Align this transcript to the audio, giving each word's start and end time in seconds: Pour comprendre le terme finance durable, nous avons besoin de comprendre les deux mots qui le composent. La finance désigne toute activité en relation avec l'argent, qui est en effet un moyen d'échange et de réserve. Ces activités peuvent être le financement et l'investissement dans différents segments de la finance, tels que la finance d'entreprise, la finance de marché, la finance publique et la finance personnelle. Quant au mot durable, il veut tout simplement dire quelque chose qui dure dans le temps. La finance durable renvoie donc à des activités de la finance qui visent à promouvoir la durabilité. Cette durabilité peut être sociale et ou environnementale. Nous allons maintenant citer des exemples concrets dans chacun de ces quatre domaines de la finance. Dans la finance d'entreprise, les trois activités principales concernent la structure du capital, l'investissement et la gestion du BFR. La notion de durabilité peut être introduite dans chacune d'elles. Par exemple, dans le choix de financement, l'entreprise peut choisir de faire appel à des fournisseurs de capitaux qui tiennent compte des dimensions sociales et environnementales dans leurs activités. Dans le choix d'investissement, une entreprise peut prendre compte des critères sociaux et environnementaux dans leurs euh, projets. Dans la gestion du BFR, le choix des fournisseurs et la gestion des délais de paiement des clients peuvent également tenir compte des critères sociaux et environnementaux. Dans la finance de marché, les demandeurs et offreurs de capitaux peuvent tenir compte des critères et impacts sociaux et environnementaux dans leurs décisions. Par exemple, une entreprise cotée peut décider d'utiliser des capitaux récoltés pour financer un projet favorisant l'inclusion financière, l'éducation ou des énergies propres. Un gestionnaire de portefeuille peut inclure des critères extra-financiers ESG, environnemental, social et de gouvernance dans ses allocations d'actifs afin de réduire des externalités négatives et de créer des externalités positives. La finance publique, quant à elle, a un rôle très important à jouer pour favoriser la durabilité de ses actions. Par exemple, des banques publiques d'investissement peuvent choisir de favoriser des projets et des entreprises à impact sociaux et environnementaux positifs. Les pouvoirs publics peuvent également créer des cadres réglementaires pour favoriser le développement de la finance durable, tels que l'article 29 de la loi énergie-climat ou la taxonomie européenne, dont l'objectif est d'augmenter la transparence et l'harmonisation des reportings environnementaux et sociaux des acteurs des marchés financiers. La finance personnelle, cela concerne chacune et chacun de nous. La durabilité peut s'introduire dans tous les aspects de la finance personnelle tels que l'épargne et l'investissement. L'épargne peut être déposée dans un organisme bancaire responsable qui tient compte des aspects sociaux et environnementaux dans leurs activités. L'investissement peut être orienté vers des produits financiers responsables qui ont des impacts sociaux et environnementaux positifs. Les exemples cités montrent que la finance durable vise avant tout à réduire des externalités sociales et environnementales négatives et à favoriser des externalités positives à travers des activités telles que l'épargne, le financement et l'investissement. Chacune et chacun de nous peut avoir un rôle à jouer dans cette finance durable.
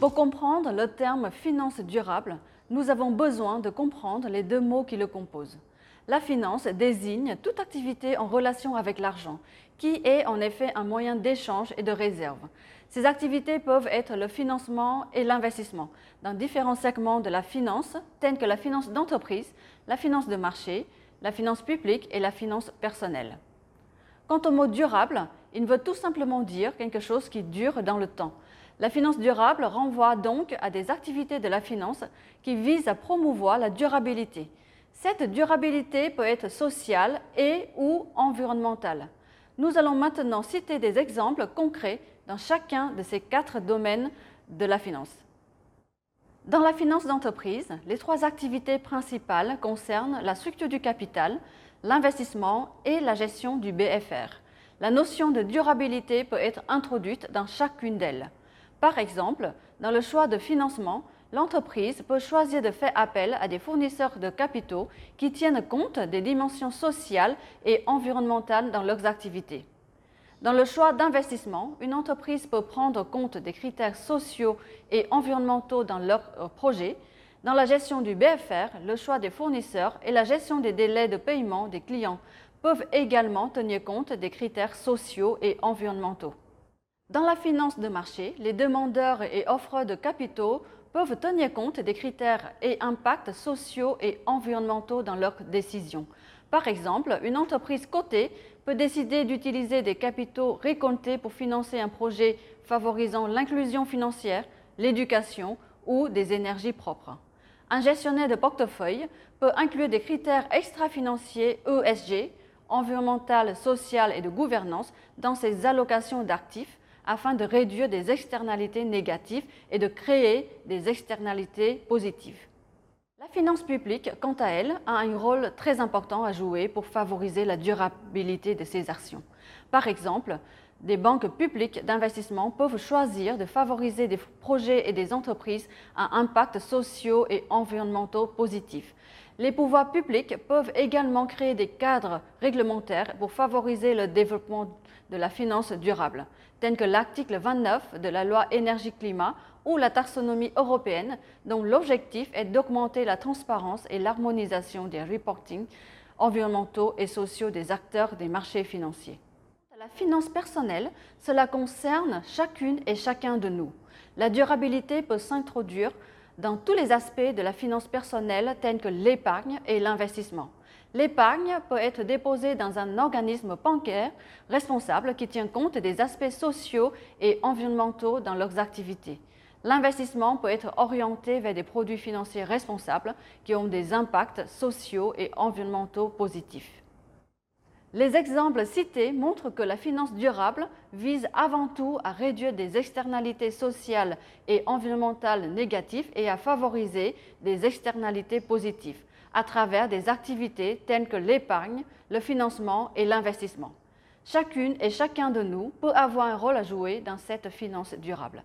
Pour 0.00 0.14
comprendre 0.14 0.70
le 0.70 0.86
terme 0.86 1.32
finance 1.32 1.80
durable, 1.80 2.38
nous 2.70 2.88
avons 2.88 3.10
besoin 3.10 3.58
de 3.58 3.68
comprendre 3.68 4.28
les 4.28 4.44
deux 4.44 4.60
mots 4.60 4.84
qui 4.84 4.96
le 4.96 5.08
composent. 5.08 5.58
La 6.06 6.20
finance 6.20 6.68
désigne 6.68 7.36
toute 7.42 7.58
activité 7.58 8.16
en 8.16 8.28
relation 8.28 8.76
avec 8.76 9.00
l'argent, 9.00 9.40
qui 9.76 10.00
est 10.04 10.24
en 10.26 10.40
effet 10.40 10.70
un 10.76 10.84
moyen 10.84 11.16
d'échange 11.16 11.74
et 11.76 11.82
de 11.82 11.90
réserve. 11.90 12.38
Ces 12.90 13.06
activités 13.06 13.58
peuvent 13.58 13.88
être 13.90 14.14
le 14.14 14.28
financement 14.28 15.06
et 15.14 15.24
l'investissement 15.24 15.90
dans 16.22 16.32
différents 16.32 16.76
segments 16.76 17.18
de 17.18 17.28
la 17.28 17.42
finance, 17.42 17.96
tels 18.20 18.38
que 18.38 18.44
la 18.44 18.56
finance 18.56 18.90
d'entreprise, 18.90 19.52
la 19.88 19.96
finance 19.96 20.28
de 20.28 20.36
marché, 20.36 20.86
la 21.22 21.32
finance 21.32 21.62
publique 21.62 22.08
et 22.12 22.20
la 22.20 22.30
finance 22.30 22.70
personnelle. 22.80 23.36
Quant 24.28 24.42
au 24.46 24.52
mot 24.52 24.68
durable, 24.68 25.26
il 25.54 25.66
veut 25.66 25.78
tout 25.78 25.94
simplement 25.94 26.42
dire 26.42 26.76
quelque 26.76 27.00
chose 27.00 27.28
qui 27.28 27.42
dure 27.42 27.82
dans 27.82 27.98
le 27.98 28.06
temps. 28.06 28.32
La 28.80 28.90
finance 28.90 29.18
durable 29.18 29.64
renvoie 29.64 30.14
donc 30.14 30.54
à 30.60 30.70
des 30.70 30.90
activités 30.90 31.40
de 31.40 31.48
la 31.48 31.60
finance 31.60 32.04
qui 32.42 32.54
visent 32.54 32.86
à 32.86 32.94
promouvoir 32.94 33.58
la 33.58 33.70
durabilité. 33.70 34.48
Cette 34.92 35.30
durabilité 35.30 36.10
peut 36.10 36.24
être 36.24 36.48
sociale 36.48 37.20
et 37.36 37.68
ou 37.76 38.06
environnementale. 38.14 39.08
Nous 39.58 39.76
allons 39.78 39.96
maintenant 39.96 40.42
citer 40.42 40.78
des 40.78 40.98
exemples 40.98 41.48
concrets 41.48 42.00
dans 42.28 42.36
chacun 42.36 42.92
de 42.92 43.02
ces 43.02 43.20
quatre 43.20 43.60
domaines 43.60 44.10
de 44.48 44.64
la 44.64 44.78
finance. 44.78 45.12
Dans 46.44 46.60
la 46.60 46.72
finance 46.72 47.04
d'entreprise, 47.04 47.68
les 47.86 47.98
trois 47.98 48.24
activités 48.24 48.78
principales 48.78 49.58
concernent 49.60 50.20
la 50.22 50.34
structure 50.34 50.68
du 50.68 50.80
capital, 50.80 51.38
l'investissement 51.82 52.76
et 52.84 53.00
la 53.00 53.14
gestion 53.14 53.56
du 53.56 53.72
BFR. 53.72 54.40
La 54.80 54.90
notion 54.90 55.30
de 55.30 55.42
durabilité 55.42 56.22
peut 56.22 56.36
être 56.36 56.62
introduite 56.68 57.30
dans 57.32 57.46
chacune 57.46 57.98
d'elles. 57.98 58.30
Par 58.80 58.98
exemple, 58.98 59.52
dans 59.80 59.90
le 59.90 60.00
choix 60.00 60.26
de 60.26 60.38
financement, 60.38 61.02
l'entreprise 61.32 62.02
peut 62.02 62.18
choisir 62.18 62.62
de 62.62 62.70
faire 62.70 62.92
appel 62.94 63.36
à 63.40 63.48
des 63.48 63.58
fournisseurs 63.58 64.18
de 64.18 64.30
capitaux 64.30 64.88
qui 65.16 65.32
tiennent 65.32 65.66
compte 65.66 65.98
des 65.98 66.20
dimensions 66.20 66.70
sociales 66.70 67.36
et 67.64 67.82
environnementales 67.86 68.70
dans 68.70 68.82
leurs 68.82 69.04
activités. 69.04 69.64
Dans 70.40 70.52
le 70.52 70.64
choix 70.64 70.92
d'investissement, 70.92 71.76
une 71.80 71.94
entreprise 71.94 72.46
peut 72.46 72.62
prendre 72.62 73.02
compte 73.02 73.36
des 73.36 73.52
critères 73.52 73.96
sociaux 73.96 74.56
et 74.92 75.08
environnementaux 75.10 75.82
dans 75.82 75.98
leurs 75.98 76.30
euh, 76.38 76.46
projets. 76.46 76.96
Dans 77.42 77.54
la 77.54 77.66
gestion 77.66 78.02
du 78.02 78.14
BFR, 78.14 78.78
le 78.86 78.94
choix 78.94 79.18
des 79.18 79.30
fournisseurs 79.30 79.98
et 80.04 80.12
la 80.12 80.22
gestion 80.22 80.60
des 80.60 80.72
délais 80.72 81.08
de 81.08 81.16
paiement 81.16 81.66
des 81.66 81.80
clients 81.80 82.20
peuvent 82.62 82.84
également 82.92 83.48
tenir 83.48 83.82
compte 83.82 84.12
des 84.12 84.30
critères 84.30 84.76
sociaux 84.76 85.38
et 85.42 85.58
environnementaux. 85.62 86.34
Dans 87.10 87.22
la 87.22 87.36
finance 87.36 87.78
de 87.78 87.88
marché, 87.88 88.34
les 88.36 88.52
demandeurs 88.52 89.22
et 89.22 89.44
offreurs 89.46 89.86
de 89.86 89.94
capitaux 89.94 90.62
peuvent 90.92 91.18
tenir 91.18 91.54
compte 91.54 91.80
des 91.80 91.94
critères 91.94 92.52
et 92.60 92.76
impacts 92.80 93.32
sociaux 93.32 93.96
et 94.02 94.20
environnementaux 94.26 95.02
dans 95.02 95.14
leurs 95.14 95.40
décisions. 95.44 96.06
Par 96.50 96.68
exemple, 96.68 97.18
une 97.22 97.38
entreprise 97.38 97.86
cotée 97.86 98.30
peut 98.66 98.74
décider 98.74 99.24
d'utiliser 99.24 99.80
des 99.80 99.94
capitaux 99.94 100.60
récoltés 100.62 101.16
pour 101.16 101.32
financer 101.32 101.80
un 101.80 101.88
projet 101.88 102.38
favorisant 102.64 103.26
l'inclusion 103.26 103.86
financière, 103.86 104.44
l'éducation 104.76 105.56
ou 105.86 106.10
des 106.10 106.34
énergies 106.34 106.74
propres. 106.74 107.16
Un 107.70 107.80
gestionnaire 107.80 108.28
de 108.28 108.34
portefeuille 108.34 109.08
peut 109.40 109.52
inclure 109.56 109.88
des 109.88 110.00
critères 110.00 110.46
extra-financiers 110.50 111.62
ESG, 111.66 112.30
environnemental, 112.68 113.56
social 113.56 114.12
et 114.14 114.20
de 114.20 114.28
gouvernance 114.28 114.92
dans 115.16 115.34
ses 115.34 115.64
allocations 115.64 116.22
d'actifs 116.22 116.78
afin 117.08 117.34
de 117.34 117.44
réduire 117.44 117.88
des 117.88 118.10
externalités 118.10 118.84
négatives 118.84 119.44
et 119.72 119.78
de 119.78 119.88
créer 119.88 120.48
des 120.66 120.88
externalités 120.90 121.74
positives. 121.88 122.38
La 123.18 123.26
finance 123.28 123.62
publique, 123.62 124.10
quant 124.20 124.36
à 124.38 124.48
elle, 124.48 124.78
a 124.86 124.98
un 124.98 125.16
rôle 125.16 125.52
très 125.56 125.80
important 125.80 126.22
à 126.22 126.32
jouer 126.32 126.68
pour 126.68 126.86
favoriser 126.86 127.46
la 127.46 127.56
durabilité 127.56 128.54
de 128.54 128.62
ses 128.62 128.90
actions. 128.90 129.22
Par 129.70 129.88
exemple, 129.88 130.38
des 130.80 130.96
banques 130.96 131.28
publiques 131.36 131.84
d'investissement 131.84 132.50
peuvent 132.50 132.76
choisir 132.76 133.36
de 133.36 133.44
favoriser 133.44 134.06
des 134.06 134.16
projets 134.16 134.88
et 134.88 134.92
des 134.92 135.12
entreprises 135.12 135.68
à 135.96 136.16
impact 136.16 136.58
sociaux 136.60 137.26
et 137.30 137.44
environnementaux 137.50 138.26
positifs. 138.26 138.94
Les 139.38 139.52
pouvoirs 139.52 139.92
publics 139.92 140.36
peuvent 140.48 140.72
également 140.74 141.26
créer 141.26 141.54
des 141.54 141.68
cadres 141.68 142.20
réglementaires 142.40 143.14
pour 143.18 143.32
favoriser 143.32 143.94
le 143.94 144.08
développement 144.08 144.68
de 145.10 145.16
la 145.16 145.30
finance 145.30 145.72
durable, 145.72 146.26
tels 146.60 146.76
que 146.76 146.84
l'article 146.84 147.38
29 147.38 148.00
de 148.00 148.08
la 148.08 148.24
loi 148.24 148.46
énergie-climat 148.50 149.34
ou 149.64 149.76
la 149.76 149.90
taxonomie 149.90 150.52
européenne, 150.56 151.18
dont 151.44 151.62
l'objectif 151.62 152.30
est 152.34 152.46
d'augmenter 152.46 153.04
la 153.04 153.16
transparence 153.16 153.84
et 153.90 153.98
l'harmonisation 153.98 154.86
des 154.86 155.02
reportings 155.02 155.66
environnementaux 156.18 156.94
et 156.98 157.06
sociaux 157.06 157.50
des 157.50 157.70
acteurs 157.70 158.16
des 158.16 158.28
marchés 158.28 158.64
financiers. 158.64 159.18
La 159.78 159.88
finance 159.88 160.28
personnelle, 160.28 160.90
cela 161.20 161.46
concerne 161.46 162.20
chacune 162.26 162.80
et 162.88 162.96
chacun 162.96 163.36
de 163.36 163.48
nous. 163.48 163.72
La 164.16 164.28
durabilité 164.28 165.02
peut 165.02 165.18
s'introduire 165.18 165.92
dans 166.36 166.56
tous 166.56 166.72
les 166.72 166.90
aspects 166.90 167.20
de 167.20 167.42
la 167.42 167.52
finance 167.52 167.86
personnelle 167.86 168.56
tels 168.60 168.80
que 168.80 168.88
l'épargne 168.88 169.60
et 169.68 169.78
l'investissement. 169.78 170.50
L'épargne 170.94 171.60
peut 171.68 171.76
être 171.76 172.02
déposée 172.02 172.56
dans 172.56 172.76
un 172.76 172.98
organisme 172.98 173.56
bancaire 173.62 174.10
responsable 174.50 175.14
qui 175.14 175.28
tient 175.28 175.46
compte 175.46 175.78
des 175.78 176.00
aspects 176.00 176.30
sociaux 176.30 176.92
et 177.20 177.38
environnementaux 177.42 178.18
dans 178.18 178.34
leurs 178.34 178.58
activités. 178.58 179.20
L'investissement 179.62 180.38
peut 180.38 180.48
être 180.48 180.72
orienté 180.76 181.38
vers 181.38 181.54
des 181.54 181.62
produits 181.62 181.98
financiers 181.98 182.42
responsables 182.42 183.14
qui 183.44 183.54
ont 183.54 183.68
des 183.68 183.92
impacts 183.92 184.44
sociaux 184.48 185.14
et 185.16 185.30
environnementaux 185.36 186.08
positifs. 186.08 186.82
Les 187.94 188.16
exemples 188.16 188.66
cités 188.66 189.12
montrent 189.12 189.48
que 189.48 189.62
la 189.62 189.78
finance 189.78 190.12
durable 190.12 190.68
vise 190.92 191.26
avant 191.32 191.68
tout 191.68 191.98
à 192.04 192.12
réduire 192.12 192.52
des 192.52 192.76
externalités 192.76 193.50
sociales 193.50 194.18
et 194.46 194.62
environnementales 194.66 195.50
négatives 195.52 196.10
et 196.14 196.28
à 196.28 196.36
favoriser 196.36 197.16
des 197.40 197.64
externalités 197.64 198.40
positives 198.40 199.00
à 199.32 199.42
travers 199.42 199.88
des 199.88 200.08
activités 200.08 200.82
telles 200.86 201.08
que 201.08 201.16
l'épargne, 201.16 201.82
le 202.10 202.20
financement 202.20 202.90
et 202.94 203.06
l'investissement. 203.06 203.72
Chacune 204.24 204.76
et 204.80 204.90
chacun 204.90 205.30
de 205.30 205.42
nous 205.42 205.72
peut 205.80 205.92
avoir 205.92 206.26
un 206.26 206.36
rôle 206.36 206.56
à 206.56 206.62
jouer 206.62 207.00
dans 207.00 207.16
cette 207.16 207.48
finance 207.48 207.94
durable. 207.94 208.42